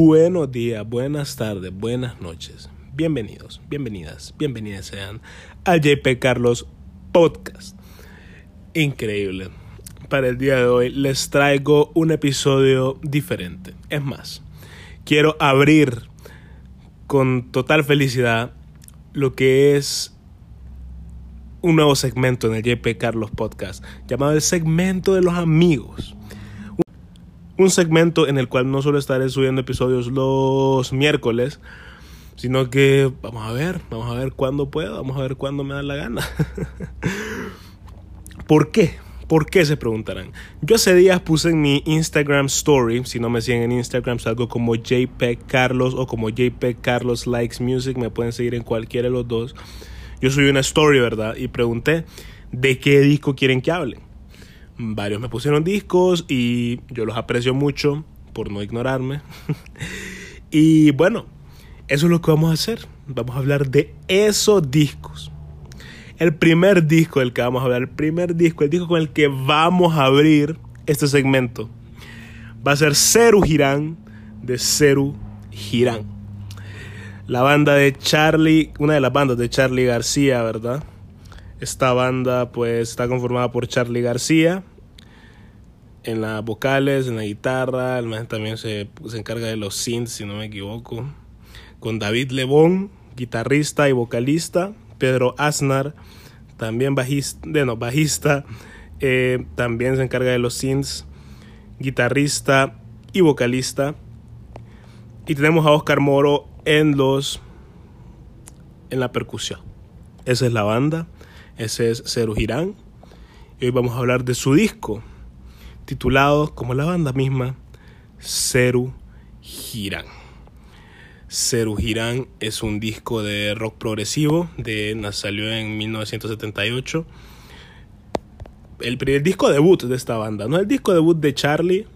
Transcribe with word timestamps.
Buenos 0.00 0.52
días, 0.52 0.88
buenas 0.88 1.34
tardes, 1.34 1.72
buenas 1.72 2.20
noches. 2.20 2.70
Bienvenidos, 2.94 3.60
bienvenidas, 3.68 4.32
bienvenidas 4.38 4.86
sean 4.86 5.20
al 5.64 5.80
JP 5.80 6.20
Carlos 6.20 6.68
Podcast. 7.10 7.76
Increíble. 8.74 9.48
Para 10.08 10.28
el 10.28 10.38
día 10.38 10.54
de 10.54 10.66
hoy 10.66 10.90
les 10.90 11.30
traigo 11.30 11.90
un 11.96 12.12
episodio 12.12 13.00
diferente. 13.02 13.74
Es 13.90 14.00
más, 14.00 14.44
quiero 15.04 15.36
abrir 15.40 16.02
con 17.08 17.50
total 17.50 17.82
felicidad 17.82 18.52
lo 19.14 19.34
que 19.34 19.76
es 19.76 20.16
un 21.60 21.74
nuevo 21.74 21.96
segmento 21.96 22.46
en 22.46 22.54
el 22.54 22.62
JP 22.62 22.98
Carlos 22.98 23.32
Podcast 23.32 23.84
llamado 24.06 24.30
el 24.30 24.42
segmento 24.42 25.14
de 25.14 25.22
los 25.22 25.34
amigos 25.34 26.14
un 27.58 27.70
segmento 27.70 28.28
en 28.28 28.38
el 28.38 28.48
cual 28.48 28.70
no 28.70 28.80
solo 28.82 28.98
estaré 28.98 29.28
subiendo 29.28 29.60
episodios 29.60 30.06
los 30.06 30.92
miércoles, 30.92 31.60
sino 32.36 32.70
que 32.70 33.10
vamos 33.20 33.44
a 33.44 33.52
ver, 33.52 33.80
vamos 33.90 34.10
a 34.10 34.14
ver 34.14 34.32
cuándo 34.32 34.70
puedo, 34.70 34.94
vamos 34.94 35.16
a 35.18 35.22
ver 35.22 35.34
cuándo 35.36 35.64
me 35.64 35.74
da 35.74 35.82
la 35.82 35.96
gana. 35.96 36.26
¿Por 38.46 38.70
qué? 38.70 38.94
¿Por 39.26 39.44
qué 39.44 39.66
se 39.66 39.76
preguntarán? 39.76 40.32
Yo 40.62 40.76
hace 40.76 40.94
días 40.94 41.20
puse 41.20 41.50
en 41.50 41.60
mi 41.60 41.82
Instagram 41.84 42.46
Story, 42.46 43.04
si 43.04 43.18
no 43.18 43.28
me 43.28 43.42
siguen 43.42 43.62
en 43.62 43.72
Instagram, 43.72 44.20
salgo 44.20 44.48
como 44.48 44.76
JPEG 44.76 45.44
Carlos 45.46 45.94
o 45.94 46.06
como 46.06 46.30
JPEG 46.30 46.80
Carlos 46.80 47.26
Likes 47.26 47.62
Music, 47.62 47.98
me 47.98 48.08
pueden 48.08 48.32
seguir 48.32 48.54
en 48.54 48.62
cualquiera 48.62 49.08
de 49.08 49.12
los 49.12 49.26
dos. 49.26 49.54
Yo 50.22 50.30
subí 50.30 50.48
una 50.48 50.60
story, 50.60 51.00
¿verdad? 51.00 51.36
Y 51.36 51.48
pregunté 51.48 52.04
de 52.52 52.78
qué 52.78 53.00
disco 53.00 53.34
quieren 53.34 53.60
que 53.60 53.72
hable 53.72 54.07
varios 54.78 55.20
me 55.20 55.28
pusieron 55.28 55.64
discos 55.64 56.24
y 56.28 56.80
yo 56.88 57.04
los 57.04 57.16
aprecio 57.16 57.52
mucho 57.52 58.04
por 58.32 58.50
no 58.50 58.62
ignorarme. 58.62 59.20
y 60.50 60.92
bueno, 60.92 61.26
eso 61.88 62.06
es 62.06 62.10
lo 62.10 62.22
que 62.22 62.30
vamos 62.30 62.50
a 62.50 62.54
hacer. 62.54 62.86
Vamos 63.06 63.34
a 63.34 63.40
hablar 63.40 63.68
de 63.68 63.94
esos 64.06 64.70
discos. 64.70 65.32
El 66.18 66.34
primer 66.34 66.86
disco 66.86 67.20
del 67.20 67.32
que 67.32 67.42
vamos 67.42 67.62
a 67.62 67.64
hablar, 67.64 67.82
el 67.82 67.88
primer 67.88 68.34
disco, 68.36 68.64
el 68.64 68.70
disco 68.70 68.88
con 68.88 69.00
el 69.00 69.10
que 69.10 69.28
vamos 69.28 69.96
a 69.96 70.04
abrir 70.04 70.58
este 70.86 71.06
segmento, 71.06 71.68
va 72.66 72.72
a 72.72 72.76
ser 72.76 72.94
Ceru 72.94 73.42
Girán 73.42 73.96
de 74.42 74.58
Ceru 74.58 75.14
Girán. 75.50 76.02
La 77.26 77.42
banda 77.42 77.74
de 77.74 77.92
Charlie, 77.92 78.72
una 78.78 78.94
de 78.94 79.00
las 79.00 79.12
bandas 79.12 79.36
de 79.36 79.48
Charlie 79.48 79.84
García, 79.84 80.42
¿verdad? 80.42 80.82
Esta 81.60 81.92
banda 81.92 82.52
pues 82.52 82.88
está 82.88 83.06
conformada 83.06 83.52
por 83.52 83.66
Charlie 83.68 84.02
García 84.02 84.64
en 86.08 86.22
las 86.22 86.42
vocales, 86.42 87.06
en 87.06 87.16
la 87.16 87.24
guitarra, 87.24 87.98
el 87.98 88.06
man 88.06 88.26
también 88.26 88.56
se, 88.56 88.88
se, 89.06 89.18
encarga 89.18 89.46
de 89.46 89.56
los 89.56 89.74
synths 89.74 90.12
si 90.12 90.24
no 90.24 90.36
me 90.36 90.46
equivoco, 90.46 91.04
con 91.80 91.98
David 91.98 92.30
Lebón, 92.30 92.90
guitarrista 93.14 93.90
y 93.90 93.92
vocalista, 93.92 94.72
Pedro 94.96 95.34
Aznar, 95.36 95.94
también 96.56 96.94
bajista, 96.94 97.38
bueno, 97.46 97.76
bajista 97.76 98.46
eh, 99.00 99.44
también 99.54 99.96
se 99.96 100.02
encarga 100.02 100.30
de 100.30 100.38
los 100.38 100.54
synths, 100.54 101.04
guitarrista 101.78 102.78
y 103.12 103.20
vocalista. 103.20 103.94
Y 105.26 105.34
tenemos 105.34 105.66
a 105.66 105.72
Oscar 105.72 106.00
Moro 106.00 106.48
en 106.64 106.96
los 106.96 107.40
en 108.88 109.00
la 109.00 109.12
percusión. 109.12 109.60
Esa 110.24 110.46
es 110.46 110.52
la 110.54 110.62
banda. 110.62 111.06
Ese 111.58 111.90
es 111.90 112.02
Ceru 112.06 112.34
Girán. 112.34 112.74
Y 113.60 113.66
hoy 113.66 113.70
vamos 113.72 113.94
a 113.94 113.98
hablar 113.98 114.24
de 114.24 114.34
su 114.34 114.54
disco, 114.54 115.02
titulado, 115.88 116.54
como 116.54 116.74
la 116.74 116.84
banda 116.84 117.14
misma, 117.14 117.56
Ceru 118.20 118.92
Girán. 119.40 120.04
Ceru 121.30 121.76
Girán 121.76 122.28
es 122.40 122.62
un 122.62 122.78
disco 122.78 123.22
de 123.22 123.54
rock 123.54 123.78
progresivo, 123.78 124.50
de, 124.58 125.00
salió 125.12 125.50
en 125.50 125.78
1978. 125.78 127.06
El, 128.80 128.98
el 129.08 129.22
disco 129.22 129.48
debut 129.48 129.82
de 129.82 129.96
esta 129.96 130.18
banda, 130.18 130.46
no 130.46 130.58
el 130.58 130.68
disco 130.68 130.92
debut 130.92 131.18
de 131.18 131.32
Charlie. 131.32 131.86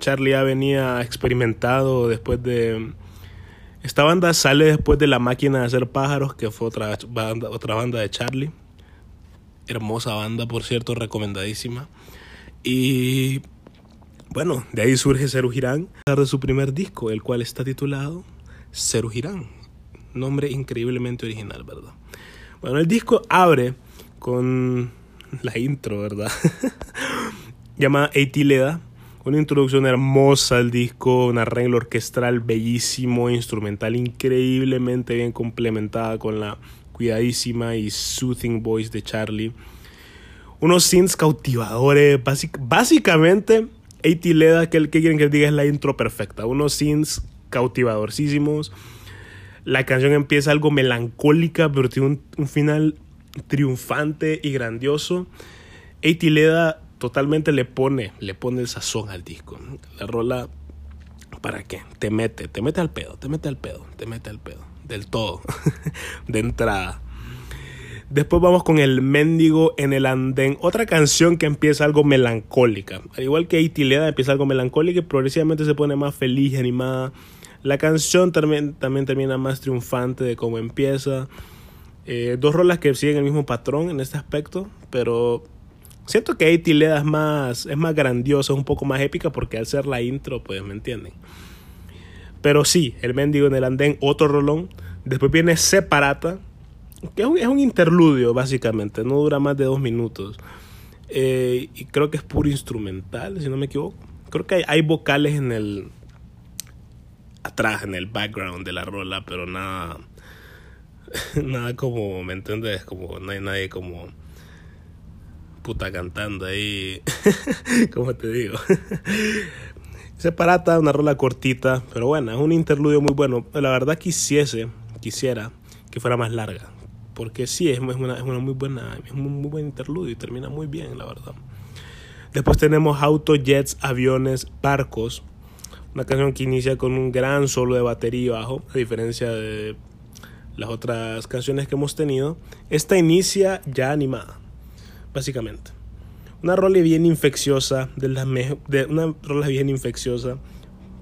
Charlie 0.00 0.32
ya 0.32 0.42
venía 0.42 1.00
experimentado 1.00 2.08
después 2.08 2.42
de 2.42 2.92
esta 3.84 4.02
banda 4.02 4.34
sale 4.34 4.64
después 4.64 4.98
de 4.98 5.06
La 5.06 5.20
Máquina 5.20 5.60
de 5.60 5.66
Hacer 5.66 5.88
Pájaros, 5.88 6.34
que 6.34 6.50
fue 6.50 6.66
otra 6.66 6.98
banda, 7.08 7.50
otra 7.50 7.76
banda 7.76 8.00
de 8.00 8.10
Charlie. 8.10 8.50
Hermosa 9.68 10.14
banda, 10.14 10.46
por 10.46 10.64
cierto, 10.64 10.96
recomendadísima. 10.96 11.88
Y 12.62 13.40
bueno, 14.30 14.64
de 14.72 14.82
ahí 14.82 14.96
surge 14.96 15.28
Ceru 15.28 15.50
Girán, 15.50 15.88
de 16.06 16.26
su 16.26 16.38
primer 16.38 16.74
disco, 16.74 17.10
el 17.10 17.22
cual 17.22 17.42
está 17.42 17.64
titulado 17.64 18.24
Ceru 18.72 19.08
Girán. 19.08 19.46
Nombre 20.14 20.50
increíblemente 20.50 21.26
original, 21.26 21.64
¿verdad? 21.64 21.92
Bueno, 22.60 22.78
el 22.78 22.86
disco 22.86 23.22
abre 23.28 23.74
con 24.18 24.90
la 25.42 25.58
intro, 25.58 26.00
¿verdad? 26.00 26.30
Llamada 27.78 28.10
Eitileda. 28.14 28.80
Una 29.24 29.38
introducción 29.38 29.84
hermosa 29.84 30.56
al 30.56 30.70
disco, 30.70 31.26
un 31.26 31.38
arreglo 31.38 31.76
orquestral 31.76 32.40
bellísimo, 32.40 33.28
instrumental 33.28 33.94
increíblemente 33.94 35.14
bien 35.14 35.32
complementada 35.32 36.18
con 36.18 36.40
la 36.40 36.56
cuidadísima 36.92 37.76
y 37.76 37.90
soothing 37.90 38.62
voice 38.62 38.90
de 38.90 39.02
Charlie. 39.02 39.52
Unos 40.60 40.84
synths 40.84 41.16
cautivadores, 41.16 42.20
básicamente, 42.58 43.68
Eitileda, 44.02 44.68
que 44.70 44.76
el 44.76 44.90
que 44.90 45.00
quieren 45.00 45.18
que 45.18 45.28
diga 45.28 45.46
es 45.46 45.52
la 45.52 45.64
intro 45.64 45.96
perfecta. 45.96 46.46
Unos 46.46 46.74
synths 46.74 47.22
cautivadorcísimos. 47.50 48.72
La 49.64 49.84
canción 49.86 50.12
empieza 50.12 50.50
algo 50.50 50.70
melancólica, 50.70 51.70
pero 51.70 51.88
tiene 51.88 52.18
un, 52.36 52.48
final 52.48 52.96
triunfante 53.46 54.40
y 54.42 54.52
grandioso. 54.52 55.26
Eitileda 56.02 56.80
totalmente 56.98 57.52
le 57.52 57.64
pone, 57.64 58.12
le 58.18 58.34
pone 58.34 58.60
el 58.60 58.68
sazón 58.68 59.10
al 59.10 59.24
disco. 59.24 59.58
La 59.98 60.06
rola, 60.06 60.48
¿para 61.40 61.62
qué? 61.64 61.82
Te 61.98 62.10
mete, 62.10 62.48
te 62.48 62.62
mete 62.62 62.80
al 62.80 62.90
pedo, 62.90 63.16
te 63.16 63.28
mete 63.28 63.48
al 63.48 63.56
pedo, 63.56 63.86
te 63.96 64.06
mete 64.06 64.30
al 64.30 64.38
pedo 64.38 64.68
del 64.88 65.06
todo, 65.06 65.42
de 66.26 66.38
entrada. 66.40 67.00
Después 68.10 68.40
vamos 68.40 68.64
con 68.64 68.78
El 68.78 69.02
Mendigo 69.02 69.74
en 69.76 69.92
el 69.92 70.06
Andén, 70.06 70.56
otra 70.62 70.86
canción 70.86 71.36
que 71.36 71.44
empieza 71.44 71.84
algo 71.84 72.04
melancólica. 72.04 73.02
Al 73.14 73.22
igual 73.22 73.48
que 73.48 73.60
Itileda 73.60 74.08
empieza 74.08 74.32
algo 74.32 74.46
melancólica 74.46 75.00
y 75.00 75.02
progresivamente 75.02 75.66
se 75.66 75.74
pone 75.74 75.94
más 75.94 76.14
feliz 76.14 76.54
y 76.54 76.56
animada. 76.56 77.12
La 77.62 77.76
canción 77.76 78.32
también, 78.32 78.72
también 78.72 79.04
termina 79.04 79.36
más 79.36 79.60
triunfante 79.60 80.24
de 80.24 80.36
cómo 80.36 80.56
empieza. 80.56 81.28
Eh, 82.06 82.38
dos 82.40 82.54
rolas 82.54 82.78
que 82.78 82.94
siguen 82.94 83.18
el 83.18 83.24
mismo 83.24 83.44
patrón 83.44 83.90
en 83.90 84.00
este 84.00 84.16
aspecto, 84.16 84.70
pero 84.88 85.44
siento 86.06 86.38
que 86.38 86.50
Itileda 86.50 86.96
es 86.96 87.04
más, 87.04 87.66
es 87.66 87.76
más 87.76 87.94
grandiosa, 87.94 88.54
es 88.54 88.58
un 88.58 88.64
poco 88.64 88.86
más 88.86 89.02
épica 89.02 89.30
porque 89.30 89.58
al 89.58 89.66
ser 89.66 89.84
la 89.84 90.00
intro, 90.00 90.42
pues 90.42 90.62
me 90.62 90.72
entienden. 90.72 91.12
Pero 92.40 92.64
sí, 92.64 92.94
El 93.02 93.12
Mendigo 93.12 93.48
en 93.48 93.54
el 93.54 93.64
Andén, 93.64 93.98
otro 94.00 94.28
rolón. 94.28 94.70
Después 95.04 95.30
viene 95.30 95.58
Separata, 95.58 96.38
que 97.14 97.22
es 97.22 97.46
un, 97.46 97.60
interludio 97.60 98.34
básicamente, 98.34 99.04
no 99.04 99.16
dura 99.16 99.38
más 99.38 99.56
de 99.56 99.64
dos 99.64 99.80
minutos. 99.80 100.38
Eh, 101.08 101.68
y 101.74 101.84
creo 101.86 102.10
que 102.10 102.18
es 102.18 102.22
puro 102.22 102.48
instrumental, 102.48 103.40
si 103.40 103.48
no 103.48 103.56
me 103.56 103.66
equivoco. 103.66 103.96
Creo 104.30 104.46
que 104.46 104.56
hay, 104.56 104.64
hay, 104.66 104.82
vocales 104.82 105.34
en 105.34 105.52
el... 105.52 105.88
atrás, 107.42 107.84
en 107.84 107.94
el 107.94 108.06
background 108.06 108.66
de 108.66 108.72
la 108.72 108.84
rola, 108.84 109.24
pero 109.24 109.46
nada... 109.46 109.98
nada 111.42 111.74
como, 111.76 112.22
¿me 112.24 112.34
entiendes? 112.34 112.84
Como 112.84 113.18
no 113.20 113.30
hay 113.32 113.40
nadie 113.40 113.68
como... 113.68 114.08
puta 115.62 115.90
cantando 115.92 116.46
ahí. 116.46 117.00
como 117.94 118.14
te 118.14 118.28
digo? 118.28 118.58
Separata, 120.18 120.80
una 120.80 120.90
rola 120.90 121.16
cortita, 121.16 121.84
pero 121.92 122.08
bueno, 122.08 122.32
es 122.32 122.38
un 122.38 122.50
interludio 122.50 123.00
muy 123.00 123.14
bueno. 123.14 123.46
La 123.54 123.70
verdad 123.70 123.96
quisiese, 123.96 124.68
quisiera 125.00 125.52
que 125.92 126.00
fuera 126.00 126.16
más 126.16 126.32
larga, 126.32 126.68
porque 127.18 127.48
sí, 127.48 127.68
es 127.68 127.80
una, 127.80 128.14
es 128.14 128.22
una 128.22 128.38
muy 128.38 128.54
buena, 128.54 128.96
es 129.04 129.10
un 129.10 129.42
muy 129.42 129.50
buen 129.50 129.66
interludio 129.66 130.12
y 130.12 130.14
termina 130.14 130.48
muy 130.48 130.68
bien, 130.68 130.96
la 130.96 131.04
verdad. 131.04 131.34
Después 132.32 132.58
tenemos 132.58 133.02
autos, 133.02 133.42
jets, 133.42 133.76
aviones, 133.80 134.46
barcos, 134.62 135.24
una 135.94 136.04
canción 136.04 136.32
que 136.32 136.44
inicia 136.44 136.78
con 136.78 136.92
un 136.92 137.10
gran 137.10 137.48
solo 137.48 137.74
de 137.74 137.80
batería 137.80 138.34
bajo, 138.34 138.62
a 138.72 138.78
diferencia 138.78 139.30
de 139.30 139.74
las 140.56 140.70
otras 140.70 141.26
canciones 141.26 141.66
que 141.66 141.74
hemos 141.74 141.96
tenido. 141.96 142.36
Esta 142.70 142.96
inicia 142.96 143.62
ya 143.66 143.90
animada, 143.90 144.38
básicamente. 145.12 145.72
Una 146.40 146.54
rola 146.54 146.78
bien 146.78 147.04
infecciosa, 147.04 147.88
de, 147.96 148.10
las 148.10 148.28
de 148.68 148.86
una 148.88 149.12
rola 149.24 149.48
bien 149.48 149.68
infecciosa, 149.70 150.38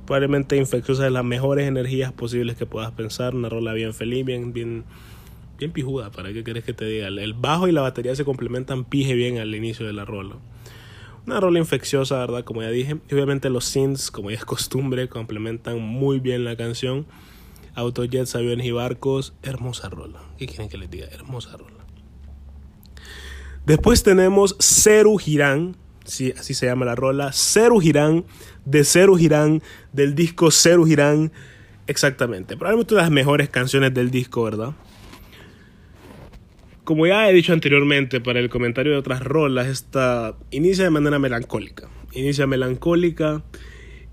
probablemente 0.06 0.56
infecciosa 0.56 1.04
de 1.04 1.10
las 1.10 1.24
mejores 1.24 1.68
energías 1.68 2.10
posibles 2.10 2.56
que 2.56 2.64
puedas 2.64 2.92
pensar, 2.92 3.34
una 3.34 3.50
rola 3.50 3.74
bien 3.74 3.92
feliz, 3.92 4.24
bien, 4.24 4.54
bien, 4.54 4.84
bien 5.58 5.72
pijuda, 5.72 6.10
para 6.10 6.32
qué 6.32 6.44
querés 6.44 6.64
que 6.64 6.72
te 6.72 6.84
diga. 6.84 7.08
El 7.08 7.34
bajo 7.34 7.68
y 7.68 7.72
la 7.72 7.82
batería 7.82 8.14
se 8.14 8.24
complementan 8.24 8.84
pije 8.84 9.14
bien 9.14 9.38
al 9.38 9.54
inicio 9.54 9.86
de 9.86 9.92
la 9.92 10.04
rola. 10.04 10.36
Una 11.26 11.40
rola 11.40 11.58
infecciosa, 11.58 12.18
¿verdad? 12.18 12.44
Como 12.44 12.62
ya 12.62 12.70
dije. 12.70 12.98
Y 13.10 13.14
obviamente 13.14 13.50
los 13.50 13.64
synths, 13.64 14.10
como 14.10 14.30
ya 14.30 14.36
es 14.36 14.44
costumbre, 14.44 15.08
complementan 15.08 15.80
muy 15.80 16.20
bien 16.20 16.44
la 16.44 16.56
canción. 16.56 17.06
Autojets, 17.74 18.36
aviones 18.36 18.66
y 18.66 18.70
barcos. 18.70 19.34
Hermosa 19.42 19.88
rola. 19.88 20.20
¿Qué 20.38 20.46
quieren 20.46 20.68
que 20.68 20.78
les 20.78 20.88
diga? 20.88 21.06
Hermosa 21.06 21.56
rola. 21.56 21.84
Después 23.66 24.04
tenemos 24.04 24.56
Ceru 24.60 25.16
Girán. 25.18 25.76
Sí, 26.04 26.32
así 26.38 26.54
se 26.54 26.66
llama 26.66 26.84
la 26.84 26.94
rola. 26.94 27.32
Ceru 27.32 27.80
Girán. 27.80 28.24
De 28.64 28.84
Ceru 28.84 29.16
Girán. 29.16 29.62
Del 29.92 30.14
disco 30.14 30.52
Ceru 30.52 30.86
Girán. 30.86 31.32
Exactamente. 31.88 32.56
Probablemente 32.56 32.94
una 32.94 33.02
de 33.02 33.06
las 33.06 33.12
mejores 33.12 33.48
canciones 33.48 33.92
del 33.92 34.12
disco, 34.12 34.44
¿verdad? 34.44 34.74
Como 36.86 37.04
ya 37.04 37.28
he 37.28 37.32
dicho 37.32 37.52
anteriormente 37.52 38.20
para 38.20 38.38
el 38.38 38.48
comentario 38.48 38.92
de 38.92 38.98
otras 38.98 39.20
rolas, 39.20 39.66
esta 39.66 40.36
inicia 40.52 40.84
de 40.84 40.90
manera 40.90 41.18
melancólica. 41.18 41.88
Inicia 42.12 42.46
melancólica 42.46 43.42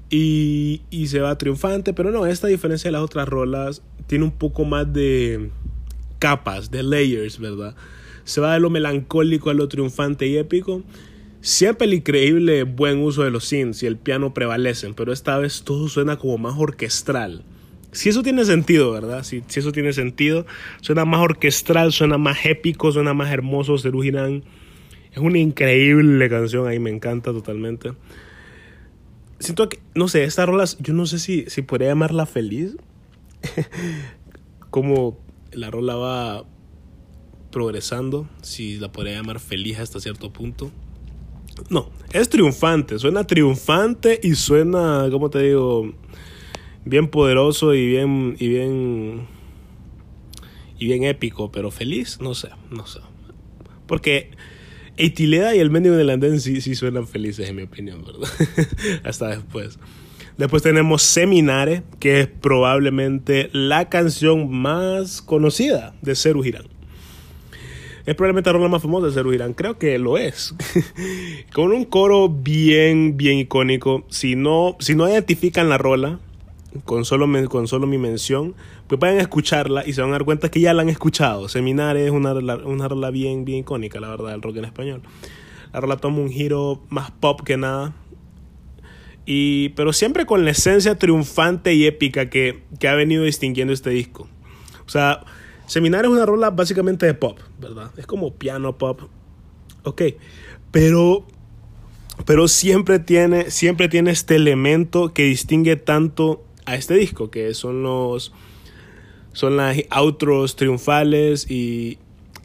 y, 0.09 0.81
y 0.89 1.05
se 1.05 1.19
va 1.19 1.37
triunfante, 1.37 1.93
pero 1.93 2.09
no, 2.09 2.25
esta 2.25 2.47
diferencia 2.47 2.87
de 2.87 2.93
las 2.93 3.03
otras 3.03 3.29
rolas 3.29 3.83
tiene 4.07 4.25
un 4.25 4.31
poco 4.31 4.65
más 4.65 4.91
de 4.91 5.51
capas, 6.17 6.71
de 6.71 6.81
layers, 6.81 7.37
¿verdad? 7.37 7.75
Se 8.23 8.41
va 8.41 8.55
de 8.55 8.59
lo 8.59 8.71
melancólico 8.71 9.51
a 9.51 9.53
lo 9.53 9.67
triunfante 9.67 10.25
y 10.25 10.37
épico. 10.37 10.81
Siempre 11.41 11.85
el 11.85 11.93
increíble 11.93 12.63
buen 12.63 13.03
uso 13.03 13.21
de 13.21 13.29
los 13.29 13.45
synths 13.45 13.83
y 13.83 13.85
el 13.85 13.97
piano 13.97 14.33
prevalecen, 14.33 14.95
pero 14.95 15.13
esta 15.13 15.37
vez 15.37 15.61
todo 15.63 15.89
suena 15.89 16.17
como 16.17 16.39
más 16.39 16.55
orquestral. 16.57 17.43
Si 17.93 18.09
eso 18.09 18.23
tiene 18.23 18.43
sentido, 18.45 18.91
¿verdad? 18.91 19.23
Si, 19.23 19.43
si 19.47 19.59
eso 19.59 19.71
tiene 19.71 19.93
sentido, 19.93 20.45
suena 20.81 21.05
más 21.05 21.21
orquestral, 21.21 21.93
suena 21.93 22.17
más 22.17 22.45
épico, 22.45 22.91
suena 22.91 23.13
más 23.13 23.31
hermoso. 23.31 23.77
Serú 23.77 24.01
Girán 24.01 24.43
es 25.13 25.19
una 25.19 25.37
increíble 25.37 26.27
canción, 26.27 26.67
ahí 26.67 26.79
me 26.79 26.89
encanta 26.89 27.31
totalmente. 27.31 27.93
Siento 29.39 29.69
que, 29.69 29.79
no 29.93 30.07
sé, 30.07 30.23
esta 30.23 30.45
rola, 30.45 30.65
yo 30.79 30.93
no 30.93 31.05
sé 31.05 31.19
si, 31.19 31.45
si 31.47 31.61
podría 31.61 31.89
llamarla 31.89 32.25
feliz. 32.25 32.75
Como 34.71 35.19
la 35.51 35.69
rola 35.69 35.95
va 35.95 36.45
progresando, 37.51 38.27
si 38.41 38.77
la 38.77 38.91
podría 38.91 39.13
llamar 39.13 39.39
feliz 39.39 39.77
hasta 39.77 39.99
cierto 39.99 40.33
punto. 40.33 40.71
No, 41.69 41.91
es 42.11 42.29
triunfante, 42.29 42.97
suena 42.97 43.27
triunfante 43.27 44.19
y 44.23 44.33
suena, 44.33 45.07
¿cómo 45.11 45.29
te 45.29 45.43
digo? 45.43 45.93
Bien 46.85 47.07
poderoso 47.07 47.73
y 47.73 47.87
bien 47.87 48.35
y 48.39 48.47
bien 48.47 49.27
y 50.77 50.85
bien 50.85 51.03
épico, 51.03 51.51
pero 51.51 51.71
feliz, 51.71 52.19
no 52.21 52.35
sé, 52.35 52.49
no 52.69 52.85
sé. 52.85 52.99
Porque 53.87 54.31
Eitileda 54.97 55.55
y 55.55 55.59
el 55.59 55.71
mendigo 55.71 55.95
del 55.95 56.09
andén 56.09 56.39
sí, 56.39 56.61
sí 56.61 56.75
suenan 56.75 57.07
felices 57.07 57.49
en 57.49 57.55
mi 57.55 57.63
opinión, 57.63 58.03
¿verdad? 58.05 58.29
Hasta 59.03 59.29
después. 59.29 59.79
Después 60.37 60.63
tenemos 60.63 61.03
Seminare, 61.03 61.83
que 61.99 62.21
es 62.21 62.27
probablemente 62.27 63.49
la 63.53 63.89
canción 63.89 64.51
más 64.51 65.21
conocida 65.21 65.95
de 66.01 66.15
Ceru 66.15 66.43
Girán. 66.43 66.65
Es 68.05 68.15
probablemente 68.15 68.49
la 68.49 68.57
rola 68.57 68.67
más 68.67 68.81
famosa 68.81 69.07
de 69.07 69.13
Ceru 69.13 69.31
Girán. 69.31 69.53
Creo 69.53 69.77
que 69.77 69.97
lo 69.99 70.17
es. 70.17 70.55
Con 71.53 71.71
un 71.71 71.85
coro 71.85 72.29
bien, 72.29 73.15
bien 73.15 73.37
icónico. 73.37 74.05
Si 74.09 74.35
no, 74.35 74.75
si 74.79 74.95
no 74.95 75.07
identifican 75.07 75.69
la 75.69 75.77
rola, 75.77 76.19
con 76.85 77.05
solo, 77.05 77.27
con 77.49 77.67
solo 77.67 77.87
mi 77.87 77.97
mención, 77.97 78.55
pues 78.87 78.99
pueden 78.99 79.19
escucarla 79.19 79.87
y 79.87 79.93
se 79.93 80.01
van 80.01 80.11
a 80.11 80.13
dar 80.13 80.25
cuenta 80.25 80.49
que 80.49 80.59
ya 80.59 80.73
la 80.73 80.81
han 80.81 80.89
escuchado. 80.89 81.47
Seminares 81.49 82.05
es 82.05 82.11
una, 82.11 82.33
una 82.33 82.87
rola 82.87 83.11
bien, 83.11 83.45
bien 83.45 83.59
icónica, 83.59 83.99
la 83.99 84.09
verdad, 84.09 84.31
del 84.31 84.41
rock 84.41 84.57
en 84.57 84.65
español. 84.65 85.01
La 85.71 85.81
rola 85.81 85.97
toma 85.97 86.19
un 86.19 86.29
giro 86.29 86.81
más 86.89 87.11
pop 87.11 87.41
que 87.41 87.57
nada. 87.57 87.93
Y, 89.25 89.69
pero 89.69 89.93
siempre 89.93 90.25
con 90.25 90.43
la 90.43 90.51
esencia 90.51 90.97
triunfante 90.97 91.73
y 91.73 91.85
épica 91.85 92.29
que, 92.29 92.63
que 92.79 92.87
ha 92.87 92.93
venido 92.95 93.23
distinguiendo 93.23 93.73
este 93.73 93.89
disco. 93.89 94.27
O 94.85 94.89
sea, 94.89 95.23
Seminares 95.65 96.09
es 96.09 96.15
una 96.15 96.25
rola 96.25 96.49
básicamente 96.49 97.05
de 97.05 97.13
pop, 97.13 97.39
¿verdad? 97.59 97.91
Es 97.97 98.05
como 98.05 98.33
piano 98.33 98.77
pop. 98.77 99.01
Ok. 99.83 100.01
Pero 100.71 101.25
pero 102.25 102.47
siempre 102.47 102.99
tiene, 102.99 103.49
siempre 103.51 103.89
tiene 103.89 104.11
este 104.11 104.35
elemento 104.35 105.13
que 105.13 105.23
distingue 105.23 105.75
tanto 105.75 106.43
a 106.65 106.75
este 106.75 106.95
disco, 106.95 107.29
que 107.29 107.53
son 107.53 107.83
los 107.83 108.33
son 109.33 109.57
las 109.57 109.77
outros 109.89 110.55
triunfales 110.55 111.49
y, 111.49 111.97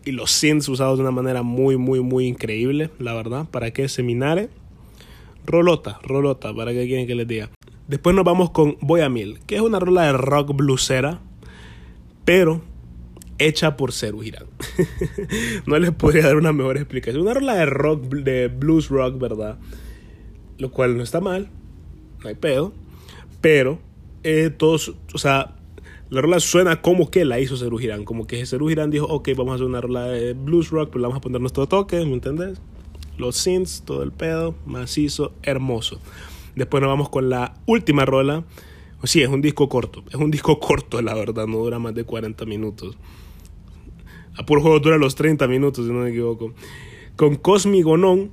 y 0.04 0.12
los 0.12 0.30
synths 0.30 0.68
usados 0.68 0.98
de 0.98 1.02
una 1.02 1.10
manera 1.10 1.42
muy, 1.42 1.76
muy, 1.76 2.00
muy 2.00 2.26
increíble, 2.26 2.90
la 2.98 3.14
verdad. 3.14 3.46
¿Para 3.50 3.70
qué 3.72 3.88
seminare? 3.88 4.48
Rolota, 5.44 6.00
rolota, 6.02 6.54
¿para 6.54 6.72
qué 6.72 6.86
quieren 6.86 7.06
que 7.06 7.14
les 7.14 7.28
diga? 7.28 7.50
Después 7.86 8.16
nos 8.16 8.24
vamos 8.24 8.50
con 8.50 8.76
Voy 8.80 9.02
a 9.02 9.08
Mil, 9.08 9.38
que 9.46 9.56
es 9.56 9.60
una 9.60 9.78
rola 9.78 10.04
de 10.04 10.12
rock 10.12 10.54
bluesera, 10.54 11.20
pero 12.24 12.62
hecha 13.38 13.76
por 13.76 13.92
Ceru 13.92 14.20
Girán. 14.20 14.46
no 15.66 15.78
les 15.78 15.92
podría 15.92 16.24
dar 16.24 16.36
una 16.36 16.52
mejor 16.52 16.76
explicación. 16.76 17.22
Una 17.22 17.34
rola 17.34 17.54
de 17.54 17.66
rock, 17.66 18.02
de 18.08 18.48
blues 18.48 18.88
rock, 18.88 19.18
¿verdad? 19.18 19.58
Lo 20.58 20.70
cual 20.70 20.96
no 20.96 21.02
está 21.02 21.20
mal, 21.20 21.48
no 22.22 22.28
hay 22.28 22.34
pedo, 22.34 22.74
pero 23.40 23.78
eh, 24.30 24.50
todos, 24.50 24.94
o 25.14 25.18
sea, 25.18 25.56
la 26.10 26.20
rola 26.20 26.38
suena 26.38 26.82
como 26.82 27.10
que 27.10 27.24
la 27.24 27.40
hizo 27.40 27.56
Ceru 27.56 27.78
Girán, 27.78 28.04
como 28.04 28.26
que 28.26 28.44
Ceru 28.44 28.68
Girán 28.68 28.90
dijo, 28.90 29.06
ok, 29.06 29.30
vamos 29.34 29.52
a 29.52 29.54
hacer 29.54 29.66
una 29.66 29.80
rola 29.80 30.04
de 30.04 30.34
blues 30.34 30.68
rock, 30.68 30.90
pero 30.90 30.98
le 30.98 31.02
vamos 31.04 31.16
a 31.16 31.20
poner 31.22 31.40
nuestro 31.40 31.66
toque, 31.66 32.04
¿me 32.04 32.12
entendés? 32.12 32.60
Los 33.16 33.36
synths, 33.36 33.84
todo 33.86 34.02
el 34.02 34.12
pedo, 34.12 34.54
macizo, 34.66 35.32
hermoso. 35.42 35.98
Después 36.54 36.82
nos 36.82 36.88
vamos 36.88 37.08
con 37.08 37.30
la 37.30 37.54
última 37.64 38.04
rola. 38.04 38.44
Sí, 39.02 39.22
es 39.22 39.28
un 39.30 39.40
disco 39.40 39.70
corto. 39.70 40.04
Es 40.10 40.16
un 40.16 40.30
disco 40.30 40.60
corto, 40.60 41.00
la 41.00 41.14
verdad. 41.14 41.46
No 41.46 41.58
dura 41.58 41.78
más 41.78 41.94
de 41.94 42.04
40 42.04 42.44
minutos. 42.44 42.98
A 44.36 44.44
puro 44.44 44.60
juego 44.60 44.78
dura 44.78 44.98
los 44.98 45.14
30 45.14 45.48
minutos, 45.48 45.86
si 45.86 45.92
no 45.92 46.00
me 46.00 46.10
equivoco. 46.10 46.52
Con 47.16 47.36
Cosmi 47.36 47.80
Gonón, 47.80 48.30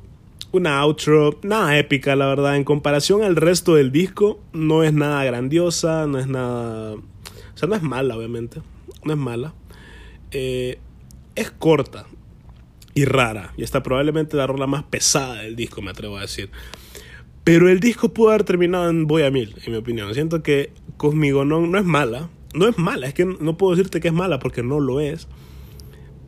una 0.56 0.80
outro 0.82 1.40
nada 1.44 1.78
épica, 1.78 2.16
la 2.16 2.28
verdad. 2.28 2.56
En 2.56 2.64
comparación 2.64 3.24
al 3.24 3.36
resto 3.36 3.76
del 3.76 3.92
disco, 3.92 4.40
no 4.54 4.84
es 4.84 4.94
nada 4.94 5.24
grandiosa, 5.24 6.08
no 6.08 6.20
es 6.20 6.28
nada. 6.28 6.94
O 6.96 7.58
sea, 7.58 7.68
no 7.68 7.76
es 7.76 7.82
mala, 7.82 8.18
obviamente. 8.18 8.62
No 9.04 9.14
es 9.14 9.20
mala. 9.20 9.54
Eh, 10.32 10.80
es 11.36 11.52
corta 11.52 12.08
y 12.94 13.06
rara. 13.06 13.54
Y 13.58 13.64
está 13.64 13.84
probablemente 13.84 14.38
la 14.38 14.48
rola 14.48 14.68
más 14.68 14.84
pesada 14.84 15.42
del 15.42 15.56
disco, 15.56 15.82
me 15.82 15.92
atrevo 15.92 16.18
a 16.18 16.22
decir. 16.22 16.50
Pero 17.44 17.70
el 17.70 17.80
disco 17.80 18.14
pudo 18.14 18.30
haber 18.30 18.44
terminado 18.44 18.90
en 18.90 19.06
Voy 19.06 19.22
a 19.24 19.30
Mil, 19.30 19.56
en 19.64 19.72
mi 19.72 19.78
opinión. 19.78 20.14
Siento 20.16 20.42
que 20.42 20.72
Cosmigonón 20.98 21.72
no 21.72 21.78
es 21.78 21.86
mala. 21.86 22.30
No 22.56 22.68
es 22.68 22.78
mala, 22.78 23.08
es 23.08 23.14
que 23.14 23.26
no 23.26 23.58
puedo 23.58 23.76
decirte 23.76 24.00
que 24.00 24.08
es 24.08 24.14
mala 24.14 24.40
porque 24.40 24.64
no 24.64 24.80
lo 24.80 25.02
es. 25.02 25.28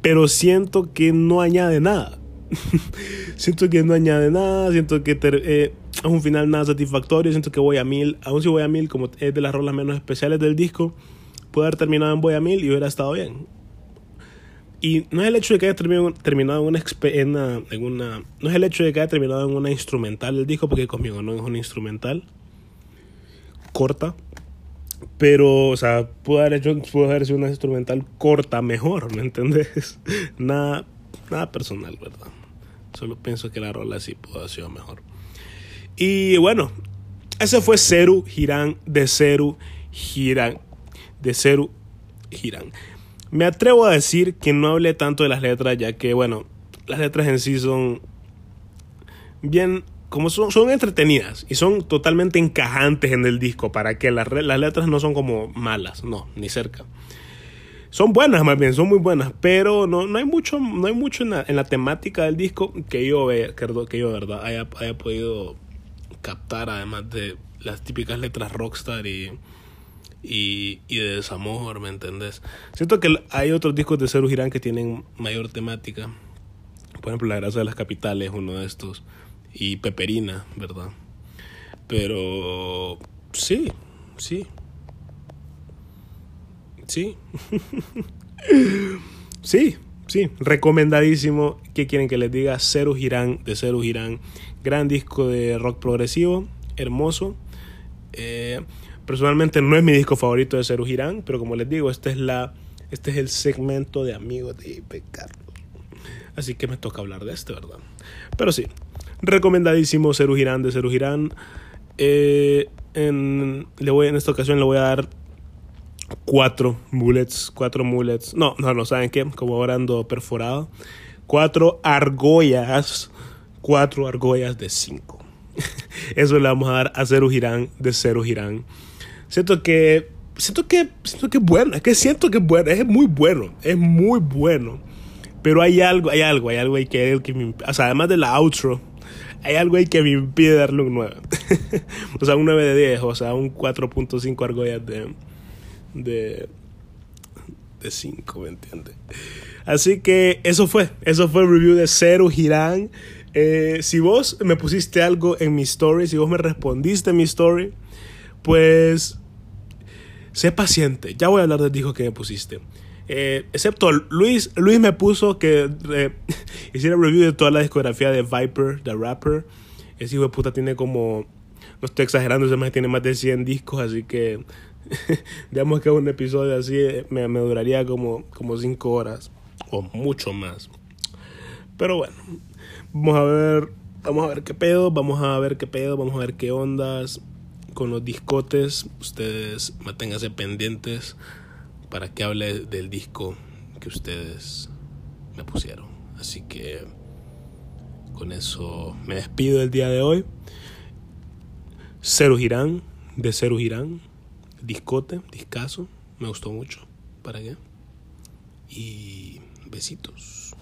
Pero 0.01 0.27
siento 0.27 0.93
que 0.93 1.13
no 1.13 1.41
añade 1.41 1.79
nada. 1.79 2.19
siento 3.35 3.69
que 3.69 3.83
no 3.83 3.93
añade 3.93 4.31
nada, 4.31 4.71
siento 4.71 5.03
que 5.03 5.17
eh, 5.21 5.73
es 5.93 6.03
un 6.03 6.21
final 6.21 6.49
nada 6.49 6.65
satisfactorio, 6.65 7.31
siento 7.31 7.51
que 7.51 7.59
voy 7.59 7.77
a 7.77 7.83
mil, 7.83 8.17
aún 8.23 8.41
si 8.41 8.49
voy 8.49 8.63
a 8.63 8.67
mil, 8.67 8.89
como 8.89 9.09
es 9.19 9.33
de 9.33 9.41
las 9.41 9.53
rolas 9.53 9.73
menos 9.75 9.95
especiales 9.95 10.39
del 10.39 10.55
disco, 10.55 10.93
puede 11.51 11.67
haber 11.67 11.77
terminado 11.77 12.13
en 12.13 12.21
voy 12.21 12.33
a 12.33 12.41
mil 12.41 12.63
y 12.63 12.69
hubiera 12.69 12.87
estado 12.87 13.13
bien. 13.13 13.47
Y 14.79 15.07
no 15.09 15.21
es 15.21 15.27
el 15.27 15.35
hecho 15.35 15.55
de 15.55 15.59
que 15.59 15.65
haya 15.65 15.75
terminado, 15.75 16.61
en, 16.61 16.67
una, 16.67 17.61
en, 17.71 17.83
una, 17.83 18.23
No 18.39 18.49
es 18.49 18.55
el 18.55 18.63
hecho 18.63 18.83
de 18.83 18.93
que 18.93 19.01
haya 19.01 19.09
terminado 19.09 19.49
en 19.49 19.55
una 19.55 19.71
instrumental 19.71 20.37
el 20.37 20.45
disco, 20.45 20.69
porque 20.69 20.85
conmigo 20.85 21.23
no 21.23 21.33
es 21.33 21.41
una 21.41 21.57
instrumental 21.57 22.23
corta. 23.73 24.15
Pero, 25.17 25.69
o 25.69 25.77
sea, 25.77 26.09
pudo 26.23 26.39
haber, 26.39 26.53
hecho, 26.53 26.79
pudo 26.91 27.05
haber 27.05 27.25
sido 27.25 27.39
una 27.39 27.49
instrumental 27.49 28.05
corta 28.19 28.61
mejor, 28.61 29.15
¿me 29.15 29.21
entendés? 29.21 29.99
nada, 30.37 30.85
nada 31.29 31.51
personal, 31.51 31.97
¿verdad? 32.01 32.27
Solo 32.93 33.17
pienso 33.17 33.51
que 33.51 33.59
la 33.59 33.71
rola 33.73 33.99
sí 33.99 34.15
pudo 34.15 34.39
haber 34.39 34.49
sido 34.49 34.69
mejor. 34.69 35.03
Y 35.95 36.37
bueno, 36.37 36.71
ese 37.39 37.61
fue 37.61 37.77
Ceru 37.77 38.23
Girán 38.25 38.77
de 38.85 39.07
Ceru 39.07 39.57
Girán. 39.91 40.59
De 41.21 41.33
Ceru 41.33 41.71
Girán. 42.31 42.71
Me 43.29 43.45
atrevo 43.45 43.85
a 43.85 43.91
decir 43.91 44.35
que 44.35 44.53
no 44.53 44.69
hablé 44.69 44.93
tanto 44.93 45.23
de 45.23 45.29
las 45.29 45.41
letras, 45.41 45.77
ya 45.77 45.93
que, 45.93 46.13
bueno, 46.13 46.45
las 46.87 46.99
letras 46.99 47.27
en 47.27 47.39
sí 47.39 47.59
son 47.59 48.01
bien, 49.41 49.83
como 50.09 50.29
son, 50.29 50.51
son 50.51 50.69
entretenidas 50.69 51.45
y 51.49 51.55
son 51.55 51.81
totalmente 51.81 52.39
encajantes 52.39 53.11
en 53.11 53.25
el 53.25 53.39
disco, 53.39 53.71
para 53.71 53.97
que 53.97 54.11
las, 54.11 54.31
las 54.31 54.59
letras 54.59 54.87
no 54.87 54.99
son 54.99 55.13
como 55.13 55.49
malas, 55.49 56.03
no, 56.03 56.27
ni 56.35 56.49
cerca. 56.49 56.85
Son 57.89 58.13
buenas, 58.13 58.43
más 58.43 58.57
bien, 58.57 58.73
son 58.73 58.89
muy 58.89 58.99
buenas, 58.99 59.33
pero 59.39 59.87
no, 59.87 60.07
no 60.07 60.17
hay 60.17 60.25
mucho, 60.25 60.59
no 60.59 60.87
hay 60.87 60.93
mucho 60.93 61.23
en 61.23 61.55
la, 61.55 61.63
temática 61.63 62.23
del 62.23 62.37
disco 62.37 62.73
que 62.89 63.05
yo, 63.07 63.27
que 63.89 63.97
yo 63.97 64.11
verdad 64.11 64.43
haya, 64.43 64.67
haya 64.79 64.97
podido 64.97 65.55
captar, 66.21 66.69
además 66.69 67.09
de 67.09 67.37
las 67.59 67.83
típicas 67.83 68.19
letras 68.19 68.51
rockstar 68.51 69.07
y 69.07 69.31
y, 70.23 70.81
y 70.87 70.97
de 70.97 71.15
desamor, 71.15 71.79
¿me 71.79 71.89
entendés? 71.89 72.41
Siento 72.73 72.99
que 72.99 73.23
hay 73.29 73.51
otros 73.51 73.75
discos 73.75 73.99
de 73.99 74.07
Ceru 74.07 74.27
Girán 74.27 74.49
que 74.49 74.59
tienen 74.59 75.05
mayor 75.17 75.49
temática. 75.49 76.09
Por 77.01 77.09
ejemplo, 77.09 77.27
La 77.27 77.37
Grasa 77.37 77.59
de 77.59 77.65
las 77.65 77.75
Capitales, 77.75 78.31
uno 78.33 78.53
de 78.53 78.65
estos. 78.65 79.03
y 79.53 79.77
Peperina, 79.77 80.45
¿verdad? 80.55 80.89
Pero 81.87 82.97
sí, 83.31 83.71
sí. 84.17 84.47
Sí. 86.87 87.15
sí, 89.41 89.77
sí. 90.07 90.29
Recomendadísimo. 90.39 91.59
¿Qué 91.73 91.87
quieren 91.87 92.07
que 92.07 92.17
les 92.17 92.31
diga? 92.31 92.57
Cero 92.59 92.95
Girán 92.95 93.43
de 93.43 93.55
Cero 93.55 93.81
Girán. 93.81 94.19
Gran 94.63 94.87
disco 94.87 95.27
de 95.27 95.57
rock 95.57 95.79
progresivo. 95.79 96.47
Hermoso. 96.75 97.35
Eh, 98.13 98.61
personalmente 99.05 99.61
no 99.61 99.77
es 99.77 99.83
mi 99.83 99.91
disco 99.91 100.15
favorito 100.15 100.57
de 100.57 100.63
Cero 100.63 100.85
Girán, 100.85 101.23
pero 101.25 101.39
como 101.39 101.55
les 101.55 101.69
digo, 101.69 101.91
este 101.91 102.09
es 102.09 102.17
la 102.17 102.53
este 102.89 103.11
es 103.11 103.17
el 103.17 103.27
segmento 103.27 104.03
de 104.03 104.13
amigos 104.13 104.57
de 104.57 104.69
IP 104.69 105.03
Carlos. 105.11 105.37
Así 106.35 106.55
que 106.55 106.67
me 106.67 106.77
toca 106.77 107.01
hablar 107.01 107.25
de 107.25 107.33
este, 107.33 107.51
¿verdad? 107.51 107.79
Pero 108.37 108.51
sí, 108.51 108.67
recomendadísimo 109.21 110.13
Ceru 110.13 110.35
Girán 110.35 110.63
de 110.63 110.71
Ceru 110.71 110.89
Girán. 110.89 111.33
Eh, 111.97 112.69
en, 112.93 113.67
le 113.79 113.91
voy, 113.91 114.07
en 114.07 114.15
esta 114.15 114.31
ocasión 114.31 114.57
le 114.57 114.63
voy 114.63 114.77
a 114.77 114.81
dar 114.81 115.09
cuatro 116.25 116.77
bullets, 116.91 117.51
cuatro 117.53 117.83
mullets. 117.83 118.33
No, 118.33 118.55
no, 118.59 118.73
no, 118.73 118.85
¿saben 118.85 119.09
qué? 119.09 119.25
Como 119.35 119.55
ahora 119.55 119.75
ando 119.75 120.07
perforado. 120.07 120.69
Cuatro 121.25 121.79
argollas, 121.83 123.11
cuatro 123.61 124.07
argollas 124.07 124.57
de 124.57 124.69
cinco. 124.69 125.19
Eso 126.15 126.39
le 126.39 126.47
vamos 126.47 126.69
a 126.69 126.73
dar 126.73 126.91
a 126.95 127.05
Ceru 127.05 127.29
Girán 127.29 127.69
de 127.79 127.93
Ceru 127.93 128.23
Girán. 128.23 128.65
Siento 129.27 129.61
que 129.61 130.09
siento 130.37 130.67
que 130.67 130.89
siento 131.03 131.29
que 131.29 131.37
es 131.39 131.43
bueno, 131.43 131.75
es 131.75 131.81
que 131.81 131.95
siento 131.95 132.29
que 132.29 132.37
es 132.37 132.43
bueno, 132.45 132.69
es 132.69 132.85
muy 132.85 133.07
bueno, 133.07 133.53
es 133.63 133.77
muy 133.77 134.19
bueno. 134.19 134.79
Pero 135.41 135.61
hay 135.61 135.81
algo, 135.81 136.09
hay 136.09 136.21
algo, 136.21 136.49
hay 136.49 136.57
algo 136.57 136.75
ahí 136.75 136.85
que, 136.85 137.19
que 137.23 137.33
me, 137.33 137.53
o 137.67 137.73
sea, 137.73 137.85
además 137.85 138.09
de 138.09 138.17
la 138.17 138.37
outro, 138.37 138.81
hay 139.43 139.55
algo 139.55 139.77
ahí 139.77 139.85
que 139.85 140.01
me 140.01 140.11
impide 140.11 140.55
darle 140.55 140.81
un 140.81 140.93
9. 140.93 141.15
o 142.19 142.25
sea, 142.25 142.35
un 142.35 142.45
9 142.45 142.63
de 142.63 142.89
10, 142.89 143.03
o 143.03 143.15
sea, 143.15 143.33
un 143.33 143.53
4.5 143.53 144.43
argollas 144.43 144.85
de, 144.85 145.13
de, 145.93 146.49
de 147.81 147.91
5, 147.91 148.39
¿me 148.39 148.49
entiendes? 148.49 148.95
Así 149.65 149.99
que 149.99 150.39
eso 150.43 150.67
fue, 150.67 150.89
eso 151.01 151.27
fue 151.27 151.43
el 151.43 151.49
review 151.49 151.75
de 151.75 151.87
Cero 151.87 152.29
Girán. 152.29 152.89
Eh, 153.33 153.79
si 153.81 153.99
vos 153.99 154.37
me 154.43 154.55
pusiste 154.55 155.03
algo 155.03 155.39
en 155.39 155.55
mi 155.55 155.63
story, 155.63 156.07
si 156.07 156.17
vos 156.17 156.29
me 156.29 156.37
respondiste 156.37 157.09
en 157.09 157.17
mi 157.17 157.23
story, 157.23 157.73
pues 158.41 159.19
sé 160.31 160.51
paciente. 160.51 161.15
Ya 161.17 161.27
voy 161.27 161.39
a 161.39 161.43
hablar 161.43 161.61
del 161.61 161.71
disco 161.71 161.93
que 161.93 162.03
me 162.03 162.11
pusiste. 162.11 162.61
Eh, 163.09 163.45
excepto 163.53 163.91
Luis, 163.91 164.51
Luis 164.55 164.79
me 164.79 164.91
puso 164.93 165.39
que 165.39 165.69
eh, 165.91 166.11
hiciera 166.73 166.95
review 166.95 167.23
de 167.23 167.33
toda 167.33 167.51
la 167.51 167.61
discografía 167.61 168.11
de 168.11 168.21
Viper, 168.21 168.81
The 168.83 168.93
Rapper. 168.93 169.45
Ese 169.99 170.15
hijo 170.15 170.23
de 170.23 170.29
puta 170.29 170.53
tiene 170.53 170.75
como, 170.75 171.25
no 171.81 171.85
estoy 171.85 172.03
exagerando, 172.03 172.45
ese 172.45 172.55
más 172.55 172.71
tiene 172.71 172.87
más 172.87 173.01
de 173.03 173.15
100 173.15 173.45
discos, 173.45 173.81
así 173.81 174.03
que 174.03 174.45
digamos 175.51 175.81
que 175.81 175.89
un 175.89 176.07
episodio 176.07 176.57
así 176.57 176.75
eh, 176.75 177.05
me, 177.09 177.27
me 177.27 177.39
duraría 177.39 177.85
como, 177.85 178.23
como 178.31 178.57
5 178.57 178.89
horas 178.89 179.31
o 179.71 179.81
mucho 179.81 180.33
más. 180.33 180.69
Pero 181.77 181.97
bueno, 181.97 182.15
vamos 182.93 183.15
a 183.15 183.23
ver, 183.23 183.69
vamos 184.03 184.25
a 184.25 184.27
ver 184.27 184.43
qué 184.43 184.53
pedo, 184.53 184.91
vamos 184.91 185.21
a 185.21 185.37
ver 185.39 185.57
qué 185.57 185.67
pedo, 185.67 185.97
vamos 185.97 186.15
a 186.15 186.19
ver 186.19 186.33
qué 186.33 186.51
ondas 186.51 187.21
con 187.73 187.91
los 187.91 188.03
discotes. 188.03 188.87
Ustedes 188.99 189.75
manténganse 189.79 190.29
pendientes 190.31 191.15
para 191.89 192.13
que 192.13 192.23
hable 192.23 192.61
del 192.61 192.89
disco 192.89 193.35
que 193.79 193.89
ustedes 193.89 194.69
me 195.35 195.43
pusieron. 195.43 195.87
Así 196.17 196.41
que 196.41 196.85
con 198.13 198.31
eso 198.31 198.97
me 199.05 199.15
despido 199.15 199.59
del 199.59 199.69
día 199.69 199.89
de 199.89 200.01
hoy. 200.01 200.25
Cero 202.01 202.37
Girán, 202.37 202.81
de 203.15 203.31
Cero 203.33 203.57
Girán, 203.57 204.01
discote, 204.61 205.21
discaso, 205.31 205.87
me 206.19 206.27
gustó 206.27 206.51
mucho. 206.51 206.87
¿Para 207.23 207.39
qué? 207.39 207.57
Y 208.69 209.41
besitos. 209.69 210.55